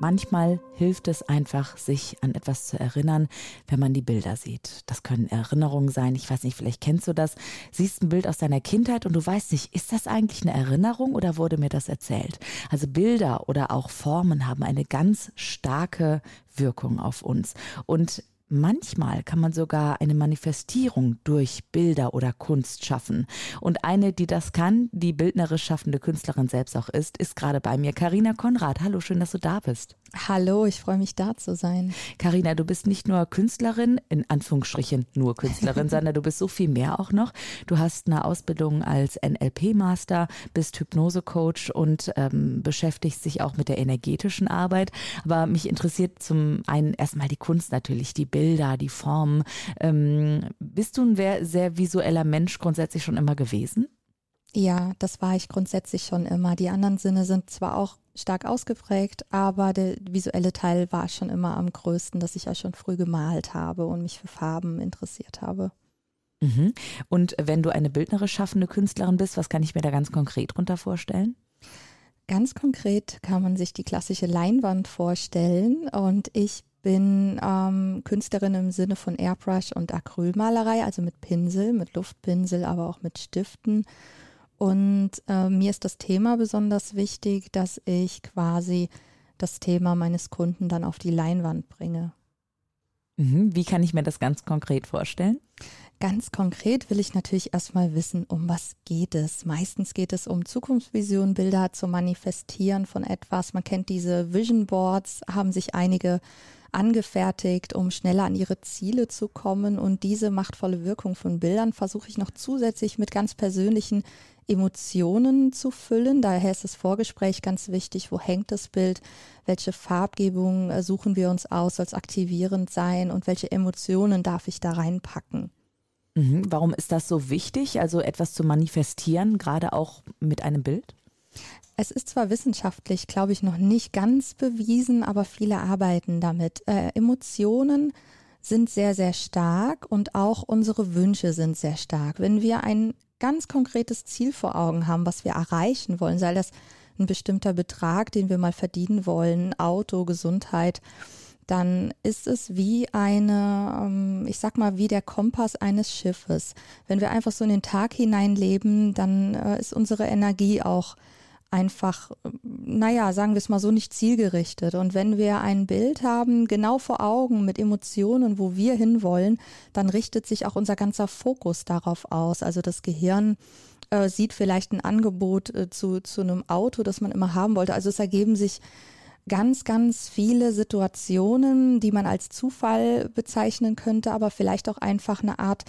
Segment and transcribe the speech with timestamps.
[0.00, 3.28] Manchmal hilft es einfach, sich an etwas zu erinnern,
[3.68, 4.80] wenn man die Bilder sieht.
[4.86, 6.14] Das können Erinnerungen sein.
[6.14, 7.34] Ich weiß nicht, vielleicht kennst du das.
[7.70, 11.14] Siehst ein Bild aus deiner Kindheit und du weißt nicht, ist das eigentlich eine Erinnerung
[11.14, 12.38] oder wurde mir das erzählt?
[12.70, 16.22] Also Bilder oder auch Formen haben eine ganz starke
[16.56, 17.52] Wirkung auf uns.
[17.84, 23.28] Und Manchmal kann man sogar eine Manifestierung durch Bilder oder Kunst schaffen.
[23.60, 27.78] Und eine, die das kann, die bildnerisch schaffende Künstlerin selbst auch ist, ist gerade bei
[27.78, 28.80] mir Karina Konrad.
[28.80, 29.96] Hallo, schön, dass du da bist.
[30.16, 31.94] Hallo, ich freue mich da zu sein.
[32.18, 36.68] Karina, du bist nicht nur Künstlerin, in Anführungsstrichen nur Künstlerin, sondern du bist so viel
[36.68, 37.32] mehr auch noch.
[37.66, 43.78] Du hast eine Ausbildung als NLP-Master, bist Hypnose-Coach und ähm, beschäftigst dich auch mit der
[43.78, 44.90] energetischen Arbeit.
[45.24, 49.44] Aber mich interessiert zum einen erstmal die Kunst natürlich, die Bilder, die Formen.
[49.78, 53.86] Ähm, bist du ein sehr visueller Mensch grundsätzlich schon immer gewesen?
[54.52, 56.56] Ja, das war ich grundsätzlich schon immer.
[56.56, 61.56] Die anderen Sinne sind zwar auch stark ausgeprägt, aber der visuelle Teil war schon immer
[61.56, 65.72] am größten, dass ich ja schon früh gemalt habe und mich für Farben interessiert habe.
[66.40, 66.72] Mhm.
[67.08, 70.56] Und wenn du eine bildnerisch schaffende Künstlerin bist, was kann ich mir da ganz konkret
[70.56, 71.36] drunter vorstellen?
[72.28, 78.70] Ganz konkret kann man sich die klassische Leinwand vorstellen und ich bin ähm, Künstlerin im
[78.70, 83.84] Sinne von Airbrush und Acrylmalerei, also mit Pinsel, mit Luftpinsel, aber auch mit Stiften
[84.60, 88.90] und äh, mir ist das Thema besonders wichtig, dass ich quasi
[89.38, 92.12] das Thema meines Kunden dann auf die Leinwand bringe.
[93.16, 93.56] Mhm.
[93.56, 95.40] Wie kann ich mir das ganz konkret vorstellen?
[95.98, 99.46] Ganz konkret will ich natürlich erstmal wissen, um was geht es.
[99.46, 103.54] Meistens geht es um Zukunftsvisionen, Bilder zu manifestieren von etwas.
[103.54, 106.20] Man kennt diese Vision Boards, haben sich einige
[106.72, 109.78] angefertigt, um schneller an ihre Ziele zu kommen.
[109.78, 114.02] Und diese machtvolle Wirkung von Bildern versuche ich noch zusätzlich mit ganz persönlichen
[114.50, 116.20] Emotionen zu füllen.
[116.20, 118.12] Daher ist das Vorgespräch ganz wichtig.
[118.12, 119.00] Wo hängt das Bild?
[119.46, 121.76] Welche Farbgebung äh, suchen wir uns aus?
[121.76, 123.10] Soll es aktivierend sein?
[123.10, 125.50] Und welche Emotionen darf ich da reinpacken?
[126.14, 126.42] Mhm.
[126.50, 130.94] Warum ist das so wichtig, also etwas zu manifestieren, gerade auch mit einem Bild?
[131.76, 136.62] Es ist zwar wissenschaftlich, glaube ich, noch nicht ganz bewiesen, aber viele arbeiten damit.
[136.66, 137.92] Äh, Emotionen
[138.42, 142.20] sind sehr, sehr stark und auch unsere Wünsche sind sehr stark.
[142.20, 146.50] Wenn wir ein ganz konkretes Ziel vor Augen haben, was wir erreichen wollen, sei das
[146.98, 150.80] ein bestimmter Betrag, den wir mal verdienen wollen, Auto, Gesundheit,
[151.46, 156.54] dann ist es wie eine, ähm, ich sag mal, wie der Kompass eines Schiffes.
[156.86, 160.96] Wenn wir einfach so in den Tag hineinleben, dann äh, ist unsere Energie auch
[161.50, 162.12] einfach,
[162.42, 164.74] naja, sagen wir es mal so, nicht zielgerichtet.
[164.74, 169.38] Und wenn wir ein Bild haben, genau vor Augen mit Emotionen, wo wir hinwollen,
[169.72, 172.42] dann richtet sich auch unser ganzer Fokus darauf aus.
[172.42, 173.36] Also das Gehirn
[173.90, 177.74] äh, sieht vielleicht ein Angebot äh, zu, zu einem Auto, das man immer haben wollte.
[177.74, 178.60] Also es ergeben sich
[179.28, 185.38] ganz, ganz viele Situationen, die man als Zufall bezeichnen könnte, aber vielleicht auch einfach eine
[185.38, 185.64] Art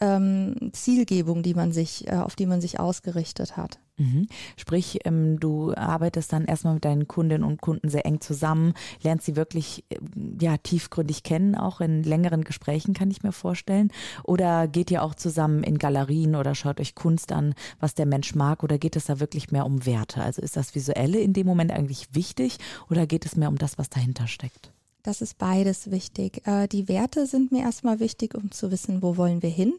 [0.00, 3.80] ähm, Zielgebung, die man sich, äh, auf die man sich ausgerichtet hat.
[3.98, 4.28] Mhm.
[4.56, 9.26] Sprich, ähm, du arbeitest dann erstmal mit deinen Kundinnen und Kunden sehr eng zusammen, lernst
[9.26, 9.96] sie wirklich äh,
[10.40, 13.92] ja tiefgründig kennen, auch in längeren Gesprächen kann ich mir vorstellen.
[14.22, 18.34] Oder geht ihr auch zusammen in Galerien oder schaut euch Kunst an, was der Mensch
[18.34, 20.22] mag, oder geht es da wirklich mehr um Werte?
[20.22, 23.78] Also ist das Visuelle in dem Moment eigentlich wichtig oder geht es mehr um das,
[23.78, 24.72] was dahinter steckt?
[25.02, 26.46] Das ist beides wichtig.
[26.46, 29.74] Äh, die Werte sind mir erstmal wichtig, um zu wissen, wo wollen wir hin.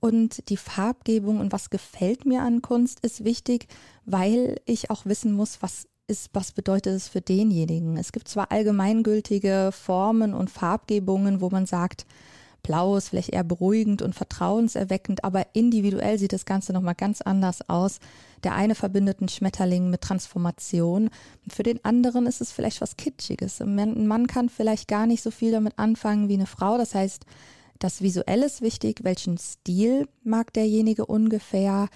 [0.00, 3.66] Und die Farbgebung und was gefällt mir an Kunst ist wichtig,
[4.04, 7.96] weil ich auch wissen muss, was ist, was bedeutet es für denjenigen.
[7.96, 12.06] Es gibt zwar allgemeingültige Formen und Farbgebungen, wo man sagt,
[12.66, 17.68] Blau ist vielleicht eher beruhigend und vertrauenserweckend, aber individuell sieht das Ganze nochmal ganz anders
[17.68, 18.00] aus.
[18.42, 21.10] Der eine verbindet einen Schmetterling mit Transformation.
[21.48, 23.60] Für den anderen ist es vielleicht was Kitschiges.
[23.60, 26.76] Ein Mann kann vielleicht gar nicht so viel damit anfangen wie eine Frau.
[26.76, 27.24] Das heißt,
[27.78, 29.04] das Visuelle ist wichtig.
[29.04, 31.88] Welchen Stil mag derjenige ungefähr?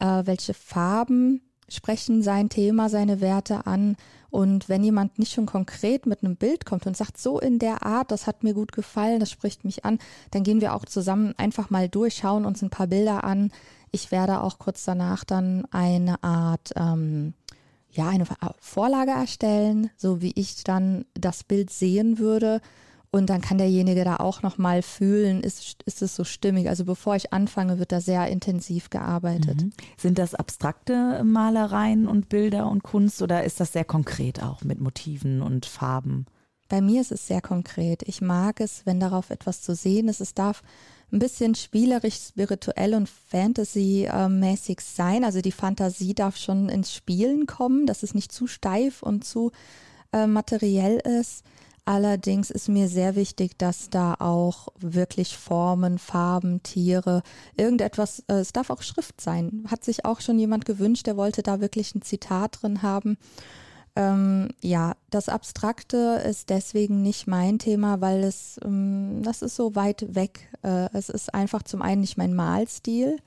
[0.00, 3.96] Äh, welche Farben sprechen sein Thema, seine Werte an?
[4.30, 7.84] Und wenn jemand nicht schon konkret mit einem Bild kommt und sagt, so in der
[7.84, 9.98] Art, das hat mir gut gefallen, das spricht mich an,
[10.30, 13.50] dann gehen wir auch zusammen einfach mal durch, schauen uns ein paar Bilder an.
[13.90, 17.34] Ich werde auch kurz danach dann eine Art, ähm,
[17.90, 18.24] ja, eine
[18.60, 22.60] Vorlage erstellen, so wie ich dann das Bild sehen würde
[23.12, 26.68] Und dann kann derjenige da auch nochmal fühlen, ist, ist es so stimmig.
[26.68, 29.62] Also bevor ich anfange, wird da sehr intensiv gearbeitet.
[29.62, 29.72] Mhm.
[29.96, 34.80] Sind das abstrakte Malereien und Bilder und Kunst oder ist das sehr konkret auch mit
[34.80, 36.26] Motiven und Farben?
[36.68, 38.04] Bei mir ist es sehr konkret.
[38.06, 40.20] Ich mag es, wenn darauf etwas zu sehen ist.
[40.20, 40.62] Es darf
[41.10, 45.24] ein bisschen spielerisch, spirituell und Fantasy-mäßig sein.
[45.24, 49.50] Also die Fantasie darf schon ins Spielen kommen, dass es nicht zu steif und zu
[50.12, 51.42] äh, materiell ist.
[51.84, 57.22] Allerdings ist mir sehr wichtig, dass da auch wirklich Formen, Farben, Tiere,
[57.56, 59.64] irgendetwas, äh, es darf auch Schrift sein.
[59.68, 63.16] Hat sich auch schon jemand gewünscht, der wollte da wirklich ein Zitat drin haben.
[63.96, 69.74] Ähm, ja, das Abstrakte ist deswegen nicht mein Thema, weil es, ähm, das ist so
[69.74, 70.48] weit weg.
[70.62, 73.18] Äh, es ist einfach zum einen nicht mein Malstil.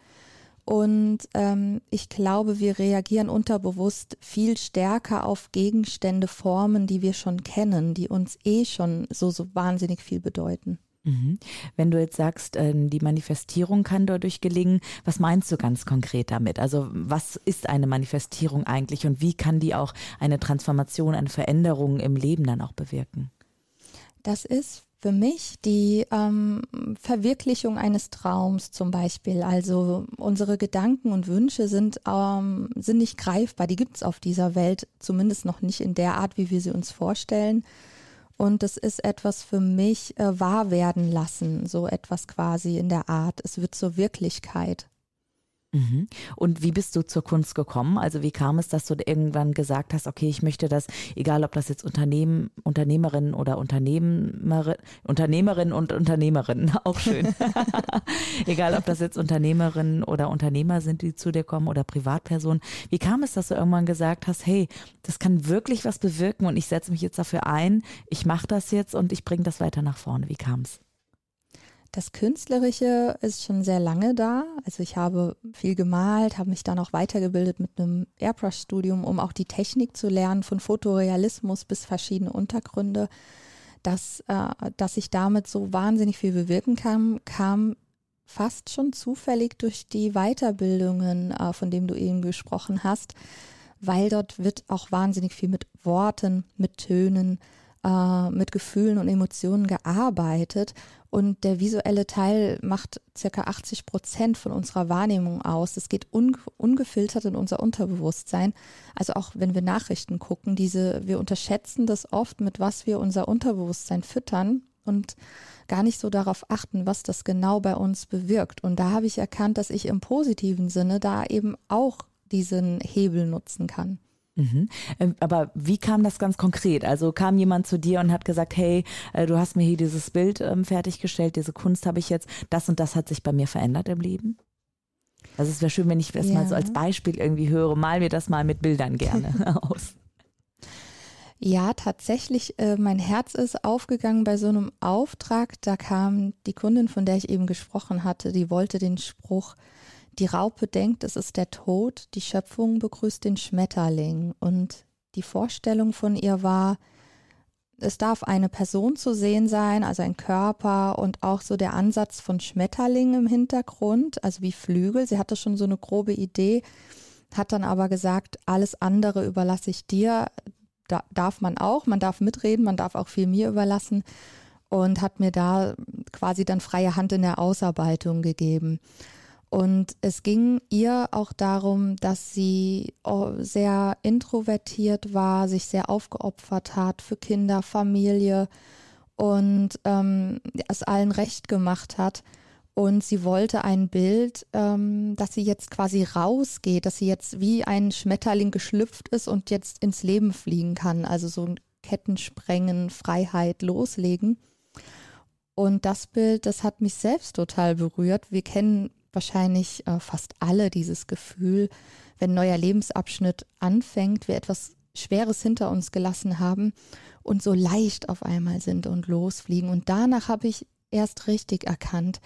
[0.66, 7.44] Und ähm, ich glaube, wir reagieren unterbewusst viel stärker auf Gegenstände, Formen, die wir schon
[7.44, 10.80] kennen, die uns eh schon so, so wahnsinnig viel bedeuten.
[11.04, 11.38] Mhm.
[11.76, 16.32] Wenn du jetzt sagst, ähm, die Manifestierung kann dadurch gelingen, was meinst du ganz konkret
[16.32, 16.60] damit?
[16.60, 22.00] Also was ist eine Manifestierung eigentlich und wie kann die auch eine Transformation, eine Veränderung
[22.00, 23.32] im Leben dann auch bewirken?
[24.22, 26.62] Das ist für mich die ähm,
[26.98, 29.44] Verwirklichung eines Traums zum Beispiel.
[29.44, 33.68] Also unsere Gedanken und Wünsche sind, ähm, sind nicht greifbar.
[33.68, 36.72] Die gibt es auf dieser Welt zumindest noch nicht in der Art, wie wir sie
[36.72, 37.66] uns vorstellen.
[38.38, 43.10] Und es ist etwas für mich äh, wahr werden lassen, so etwas quasi in der
[43.10, 43.42] Art.
[43.44, 44.88] Es wird zur Wirklichkeit.
[45.74, 46.08] Mhm.
[46.36, 47.98] Und wie bist du zur Kunst gekommen?
[47.98, 50.86] Also wie kam es, dass du irgendwann gesagt hast, okay, ich möchte das,
[51.16, 57.36] egal ob das jetzt Unternehmen, Unternehmerin oder Unternehmerin, Unternehmerin und Unternehmerin, auch schön.
[58.46, 62.62] egal ob das jetzt Unternehmerinnen oder Unternehmer sind, die zu dir kommen oder Privatpersonen.
[62.90, 64.68] Wie kam es, dass du irgendwann gesagt hast, hey,
[65.02, 68.70] das kann wirklich was bewirken und ich setze mich jetzt dafür ein, ich mache das
[68.72, 70.30] jetzt und ich bringe das weiter nach vorne.
[70.30, 70.80] Wie kam es?
[71.94, 74.46] Das Künstlerische ist schon sehr lange da.
[74.66, 79.32] Also ich habe viel gemalt, habe mich dann auch weitergebildet mit einem Airbrush-Studium, um auch
[79.32, 83.10] die Technik zu lernen, von Fotorealismus bis verschiedene Untergründe.
[83.84, 87.76] Dass, äh, dass ich damit so wahnsinnig viel bewirken kann, kam
[88.26, 93.14] fast schon zufällig durch die Weiterbildungen, äh, von denen du eben gesprochen hast,
[93.80, 97.38] weil dort wird auch wahnsinnig viel mit Worten, mit Tönen,
[97.84, 100.74] äh, mit Gefühlen und Emotionen gearbeitet
[101.14, 105.78] und der visuelle Teil macht circa 80 Prozent von unserer Wahrnehmung aus.
[105.78, 108.52] Es geht un ungefiltert in unser Unterbewusstsein.
[108.96, 113.28] Also auch wenn wir Nachrichten gucken, diese, wir unterschätzen das oft, mit was wir unser
[113.28, 115.16] Unterbewusstsein füttern und
[115.68, 118.64] gar nicht so darauf achten, was das genau bei uns bewirkt.
[118.64, 122.00] Und da habe ich erkannt, dass ich im positiven Sinne da eben auch
[122.32, 124.00] diesen Hebel nutzen kann.
[124.36, 124.68] Mhm.
[125.00, 126.86] Ähm, aber wie kam das ganz konkret?
[126.86, 128.84] Also kam jemand zu dir und hat gesagt, hey,
[129.14, 132.68] äh, du hast mir hier dieses Bild ähm, fertiggestellt, diese Kunst habe ich jetzt, das
[132.70, 134.38] und das hat sich bei mir verändert im Leben?
[135.38, 136.34] Also es wäre schön, wenn ich das ja.
[136.34, 137.76] mal so als Beispiel irgendwie höre.
[137.76, 139.96] Mal mir das mal mit Bildern gerne aus.
[141.40, 145.62] Ja, tatsächlich, äh, mein Herz ist aufgegangen bei so einem Auftrag.
[145.62, 149.56] Da kam die Kundin, von der ich eben gesprochen hatte, die wollte den Spruch,
[150.20, 154.34] die Raupe denkt, es ist der Tod, die Schöpfung begrüßt den Schmetterling.
[154.40, 156.78] Und die Vorstellung von ihr war,
[157.80, 162.22] es darf eine Person zu sehen sein, also ein Körper und auch so der Ansatz
[162.22, 165.08] von Schmetterling im Hintergrund, also wie Flügel.
[165.08, 166.62] Sie hatte schon so eine grobe Idee,
[167.36, 170.28] hat dann aber gesagt, alles andere überlasse ich dir.
[170.88, 174.04] Da darf man auch, man darf mitreden, man darf auch viel mir überlassen
[174.70, 175.76] und hat mir da
[176.12, 178.80] quasi dann freie Hand in der Ausarbeitung gegeben.
[179.54, 186.76] Und es ging ihr auch darum, dass sie oh, sehr introvertiert war, sich sehr aufgeopfert
[186.76, 188.50] hat für Kinder, Familie
[189.16, 192.24] und ähm, es allen recht gemacht hat.
[192.74, 197.64] Und sie wollte ein Bild, ähm, dass sie jetzt quasi rausgeht, dass sie jetzt wie
[197.64, 201.06] ein Schmetterling geschlüpft ist und jetzt ins Leben fliegen kann.
[201.06, 204.40] Also so ein Ketten sprengen, Freiheit loslegen.
[205.54, 208.32] Und das Bild, das hat mich selbst total berührt.
[208.32, 211.70] Wir kennen wahrscheinlich äh, fast alle dieses Gefühl,
[212.20, 216.74] wenn ein neuer Lebensabschnitt anfängt, wir etwas Schweres hinter uns gelassen haben
[217.24, 219.70] und so leicht auf einmal sind und losfliegen.
[219.70, 222.22] Und danach habe ich erst richtig erkannt,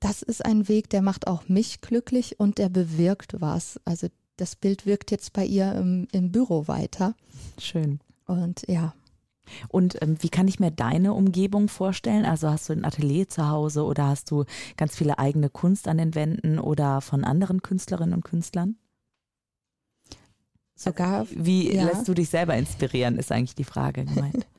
[0.00, 3.78] das ist ein Weg, der macht auch mich glücklich und der bewirkt was.
[3.84, 7.14] Also das Bild wirkt jetzt bei ihr im, im Büro weiter.
[7.58, 8.00] Schön.
[8.26, 8.94] Und ja,
[9.68, 12.24] und ähm, wie kann ich mir deine Umgebung vorstellen?
[12.24, 14.44] Also hast du ein Atelier zu Hause oder hast du
[14.76, 18.76] ganz viele eigene Kunst an den Wänden oder von anderen Künstlerinnen und Künstlern?
[20.74, 21.26] Sogar.
[21.30, 21.84] Wie ja.
[21.84, 24.46] lässt du dich selber inspirieren, ist eigentlich die Frage gemeint.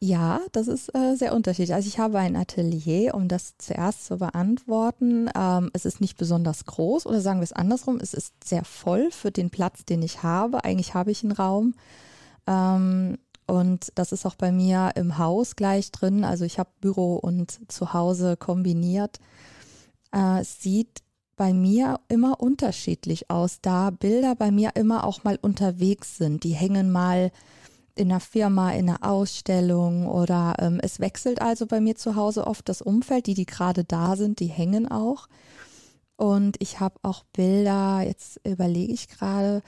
[0.00, 1.74] Ja, das ist äh, sehr unterschiedlich.
[1.74, 5.28] Also ich habe ein Atelier, um das zuerst zu beantworten.
[5.34, 9.10] Ähm, es ist nicht besonders groß oder sagen wir es andersrum, es ist sehr voll
[9.10, 10.62] für den Platz, den ich habe.
[10.62, 11.74] Eigentlich habe ich einen Raum.
[12.46, 16.22] Ähm, und das ist auch bei mir im Haus gleich drin.
[16.22, 19.18] Also ich habe Büro und Zuhause kombiniert.
[20.12, 21.02] Äh, sieht
[21.34, 26.44] bei mir immer unterschiedlich aus, da Bilder bei mir immer auch mal unterwegs sind.
[26.44, 27.30] Die hängen mal
[27.94, 32.46] in einer Firma, in einer Ausstellung oder ähm, es wechselt also bei mir zu Hause
[32.46, 33.26] oft das Umfeld.
[33.26, 35.26] Die, die gerade da sind, die hängen auch.
[36.16, 39.62] Und ich habe auch Bilder, jetzt überlege ich gerade,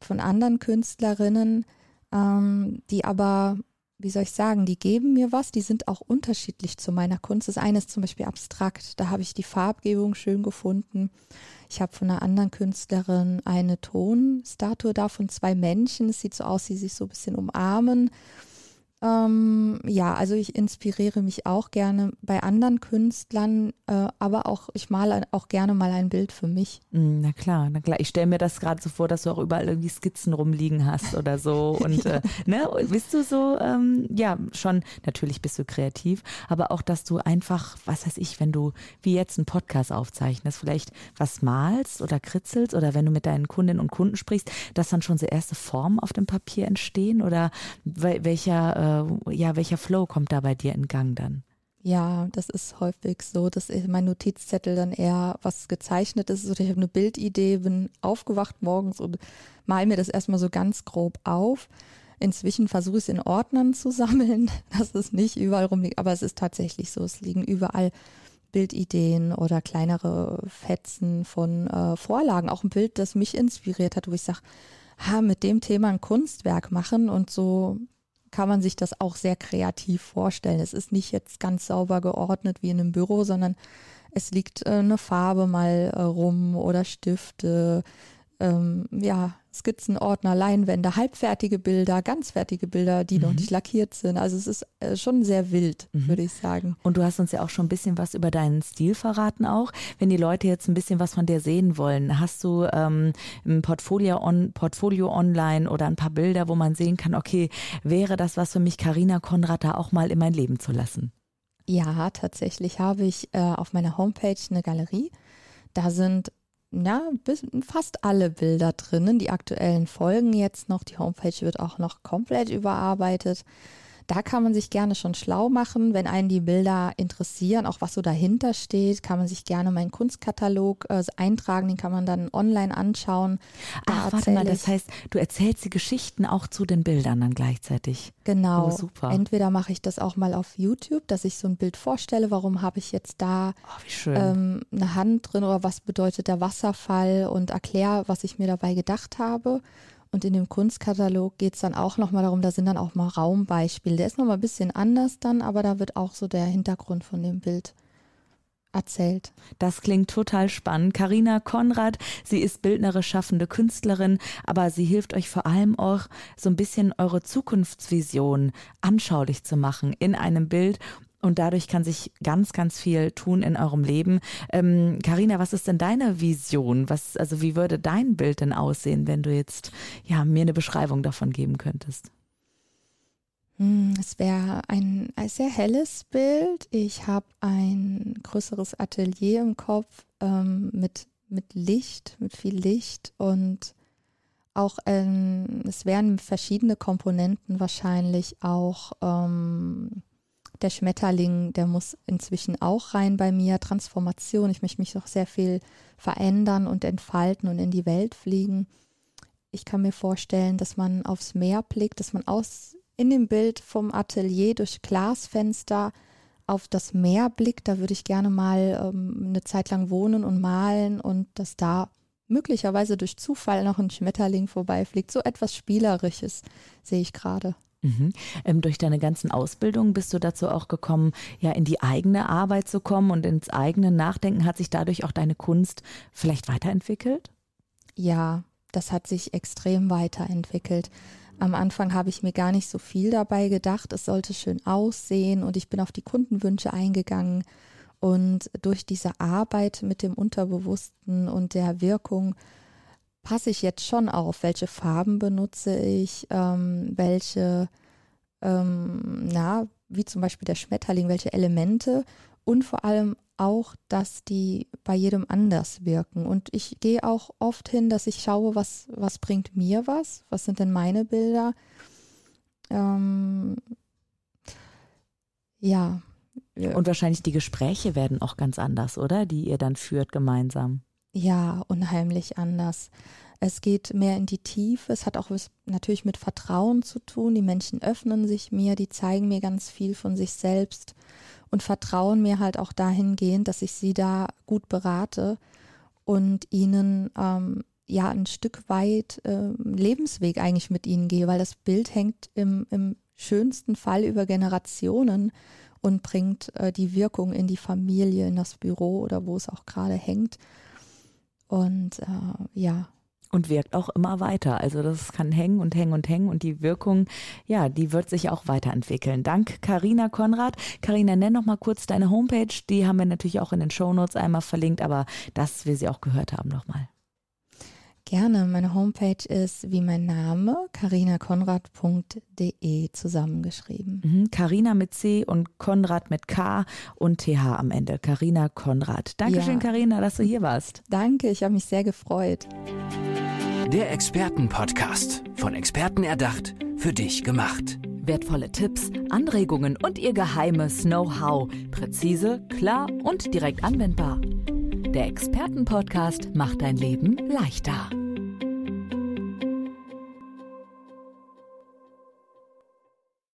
[0.00, 1.64] von anderen Künstlerinnen,
[2.12, 3.58] ähm, die aber,
[3.98, 7.48] wie soll ich sagen, die geben mir was, die sind auch unterschiedlich zu meiner Kunst.
[7.48, 11.10] Das eine ist zum Beispiel abstrakt, da habe ich die Farbgebung schön gefunden.
[11.68, 16.08] Ich habe von einer anderen Künstlerin eine Tonstatue da von zwei Menschen.
[16.08, 18.10] Es sieht so aus, sie sich so ein bisschen umarmen.
[19.02, 24.90] Ähm, ja, also ich inspiriere mich auch gerne bei anderen Künstlern, äh, aber auch ich
[24.90, 26.80] male auch gerne mal ein Bild für mich.
[26.90, 27.98] Mm, na klar, na klar.
[27.98, 31.14] Ich stelle mir das gerade so vor, dass du auch überall irgendwie Skizzen rumliegen hast
[31.14, 31.78] oder so.
[31.82, 32.16] Und ja.
[32.16, 37.04] äh, ne, bist du so, ähm, ja, schon, natürlich bist du kreativ, aber auch, dass
[37.04, 42.02] du einfach, was weiß ich, wenn du wie jetzt einen Podcast aufzeichnest, vielleicht was malst
[42.02, 45.24] oder kritzelst oder wenn du mit deinen Kundinnen und Kunden sprichst, dass dann schon so
[45.24, 47.50] erste Formen auf dem Papier entstehen oder
[47.84, 48.89] welcher äh,
[49.26, 51.42] äh, ja, welcher Flow kommt da bei dir in Gang dann?
[51.82, 56.48] Ja, das ist häufig so, dass mein Notizzettel dann eher was gezeichnet ist.
[56.50, 59.16] Oder ich habe eine Bildidee, bin aufgewacht morgens und
[59.64, 61.68] mal mir das erstmal so ganz grob auf.
[62.18, 66.22] Inzwischen versuche ich es in Ordnern zu sammeln, dass es nicht überall rumliegt, aber es
[66.22, 67.92] ist tatsächlich so, es liegen überall
[68.52, 72.50] Bildideen oder kleinere Fetzen von äh, Vorlagen.
[72.50, 74.40] Auch ein Bild, das mich inspiriert hat, wo ich sage,
[74.98, 77.78] ha, mit dem Thema ein Kunstwerk machen und so
[78.30, 80.60] kann man sich das auch sehr kreativ vorstellen.
[80.60, 83.56] Es ist nicht jetzt ganz sauber geordnet wie in einem Büro, sondern
[84.12, 87.82] es liegt äh, eine Farbe mal äh, rum oder Stifte,
[88.40, 93.22] ähm, ja, Skizzenordner, Leinwände, halbfertige Bilder, ganzfertige Bilder, die mhm.
[93.22, 94.16] noch nicht lackiert sind.
[94.16, 96.08] Also es ist äh, schon sehr wild, mhm.
[96.08, 96.76] würde ich sagen.
[96.82, 99.72] Und du hast uns ja auch schon ein bisschen was über deinen Stil verraten auch.
[99.98, 103.12] Wenn die Leute jetzt ein bisschen was von dir sehen wollen, hast du ähm,
[103.44, 107.50] ein Portfolio, on, Portfolio online oder ein paar Bilder, wo man sehen kann, okay,
[107.82, 111.12] wäre das was für mich, Karina Konrad, da auch mal in mein Leben zu lassen?
[111.66, 115.10] Ja, tatsächlich habe ich äh, auf meiner Homepage eine Galerie.
[115.74, 116.32] Da sind
[116.72, 117.02] ja,
[117.66, 119.18] fast alle Bilder drinnen.
[119.18, 120.84] Die aktuellen Folgen jetzt noch.
[120.84, 123.44] Die Homepage wird auch noch komplett überarbeitet.
[124.10, 127.94] Da kann man sich gerne schon schlau machen, wenn einen die Bilder interessieren, auch was
[127.94, 132.28] so dahinter steht, kann man sich gerne meinen Kunstkatalog äh, eintragen, den kann man dann
[132.32, 133.38] online anschauen.
[133.86, 137.34] Da Ach, warte mal, das heißt, du erzählst die Geschichten auch zu den Bildern dann
[137.34, 138.12] gleichzeitig.
[138.24, 138.66] Genau.
[138.66, 139.12] Oh, super.
[139.12, 142.62] Entweder mache ich das auch mal auf YouTube, dass ich so ein Bild vorstelle, warum
[142.62, 147.50] habe ich jetzt da oh, ähm, eine Hand drin oder was bedeutet der Wasserfall und
[147.50, 149.60] erkläre, was ich mir dabei gedacht habe.
[150.12, 153.06] Und in dem Kunstkatalog geht es dann auch nochmal darum, da sind dann auch mal
[153.06, 153.96] Raumbeispiele.
[153.96, 157.22] Der ist nochmal ein bisschen anders dann, aber da wird auch so der Hintergrund von
[157.22, 157.74] dem Bild
[158.72, 159.32] erzählt.
[159.58, 160.94] Das klingt total spannend.
[160.94, 166.50] Karina Konrad, sie ist bildnerisch schaffende Künstlerin, aber sie hilft euch vor allem auch so
[166.50, 170.78] ein bisschen eure Zukunftsvision anschaulich zu machen in einem Bild
[171.22, 174.20] und dadurch kann sich ganz, ganz viel tun in eurem Leben.
[174.50, 176.88] Karina, ähm, was ist denn deine Vision?
[176.88, 179.72] Was, also wie würde dein Bild denn aussehen, wenn du jetzt
[180.04, 182.10] ja mir eine Beschreibung davon geben könntest?
[183.58, 186.66] Hm, es wäre ein, ein, sehr helles Bild.
[186.70, 193.74] Ich habe ein größeres Atelier im Kopf ähm, mit, mit Licht, mit viel Licht und
[194.54, 200.02] auch ähm, es wären verschiedene Komponenten wahrscheinlich auch ähm,
[200.62, 203.60] der Schmetterling, der muss inzwischen auch rein bei mir.
[203.60, 205.60] Transformation, ich möchte mich noch sehr viel
[205.96, 208.66] verändern und entfalten und in die Welt fliegen.
[209.50, 213.60] Ich kann mir vorstellen, dass man aufs Meer blickt, dass man aus in dem Bild
[213.60, 215.92] vom Atelier durch Glasfenster
[216.46, 217.68] auf das Meer blickt.
[217.68, 221.90] Da würde ich gerne mal ähm, eine Zeit lang wohnen und malen und dass da
[222.28, 225.10] möglicherweise durch Zufall noch ein Schmetterling vorbeifliegt.
[225.10, 226.42] So etwas Spielerisches
[226.82, 227.54] sehe ich gerade.
[227.82, 228.12] Mhm.
[228.44, 232.68] Ähm, durch deine ganzen Ausbildungen bist du dazu auch gekommen, ja, in die eigene Arbeit
[232.68, 234.44] zu kommen und ins eigene Nachdenken.
[234.44, 235.82] Hat sich dadurch auch deine Kunst
[236.12, 237.30] vielleicht weiterentwickelt?
[237.96, 240.90] Ja, das hat sich extrem weiterentwickelt.
[241.38, 243.94] Am Anfang habe ich mir gar nicht so viel dabei gedacht.
[243.94, 247.44] Es sollte schön aussehen und ich bin auf die Kundenwünsche eingegangen.
[247.98, 252.34] Und durch diese Arbeit mit dem Unterbewussten und der Wirkung
[253.22, 257.68] passe ich jetzt schon auf, welche Farben benutze ich, ähm, welche
[258.42, 262.04] ähm, na, wie zum Beispiel der Schmetterling, welche Elemente
[262.44, 266.26] und vor allem auch, dass die bei jedem anders wirken.
[266.26, 270.44] Und ich gehe auch oft hin, dass ich schaue, was, was bringt mir was, was
[270.44, 271.54] sind denn meine Bilder.
[272.68, 273.56] Ähm,
[275.58, 276.02] ja.
[276.54, 279.24] Und wahrscheinlich die Gespräche werden auch ganz anders, oder?
[279.24, 280.82] Die ihr dann führt gemeinsam.
[281.12, 282.90] Ja, unheimlich anders.
[283.40, 284.92] Es geht mehr in die Tiefe.
[284.92, 285.30] Es hat auch
[285.64, 287.34] natürlich mit Vertrauen zu tun.
[287.34, 290.94] Die Menschen öffnen sich mir, die zeigen mir ganz viel von sich selbst
[291.50, 295.38] und vertrauen mir halt auch dahingehend, dass ich sie da gut berate
[296.04, 301.56] und ihnen ähm, ja ein Stück weit äh, Lebensweg eigentlich mit ihnen gehe, weil das
[301.56, 305.32] Bild hängt im, im schönsten Fall über Generationen
[305.80, 309.66] und bringt äh, die Wirkung in die Familie, in das Büro oder wo es auch
[309.66, 310.38] gerade hängt.
[311.50, 312.86] Und äh, ja,
[313.32, 314.60] und wirkt auch immer weiter.
[314.60, 317.06] Also das kann hängen und hängen und hängen und die Wirkung,
[317.44, 319.24] ja, die wird sich auch weiterentwickeln.
[319.24, 320.56] Dank Karina Konrad.
[320.80, 322.54] Karina, nenn noch mal kurz deine Homepage.
[322.68, 326.00] Die haben wir natürlich auch in den Shownotes einmal verlinkt, aber dass wir sie auch
[326.00, 326.88] gehört haben nochmal.
[328.10, 328.44] Gerne.
[328.46, 334.26] Meine Homepage ist wie mein Name, carinakonrad.de zusammengeschrieben.
[334.32, 336.64] Carina mhm, mit C und Konrad mit K
[336.96, 338.00] und TH am Ende.
[338.00, 339.12] Carina Konrad.
[339.18, 340.00] Dankeschön, Carina, ja.
[340.00, 340.82] dass du hier warst.
[340.90, 342.48] Danke, ich habe mich sehr gefreut.
[343.72, 345.22] Der Expertenpodcast.
[345.36, 347.78] Von Experten erdacht, für dich gemacht.
[348.02, 351.48] Wertvolle Tipps, Anregungen und ihr geheimes Know-how.
[351.70, 354.20] Präzise, klar und direkt anwendbar.
[354.20, 357.88] Der Expertenpodcast macht dein Leben leichter.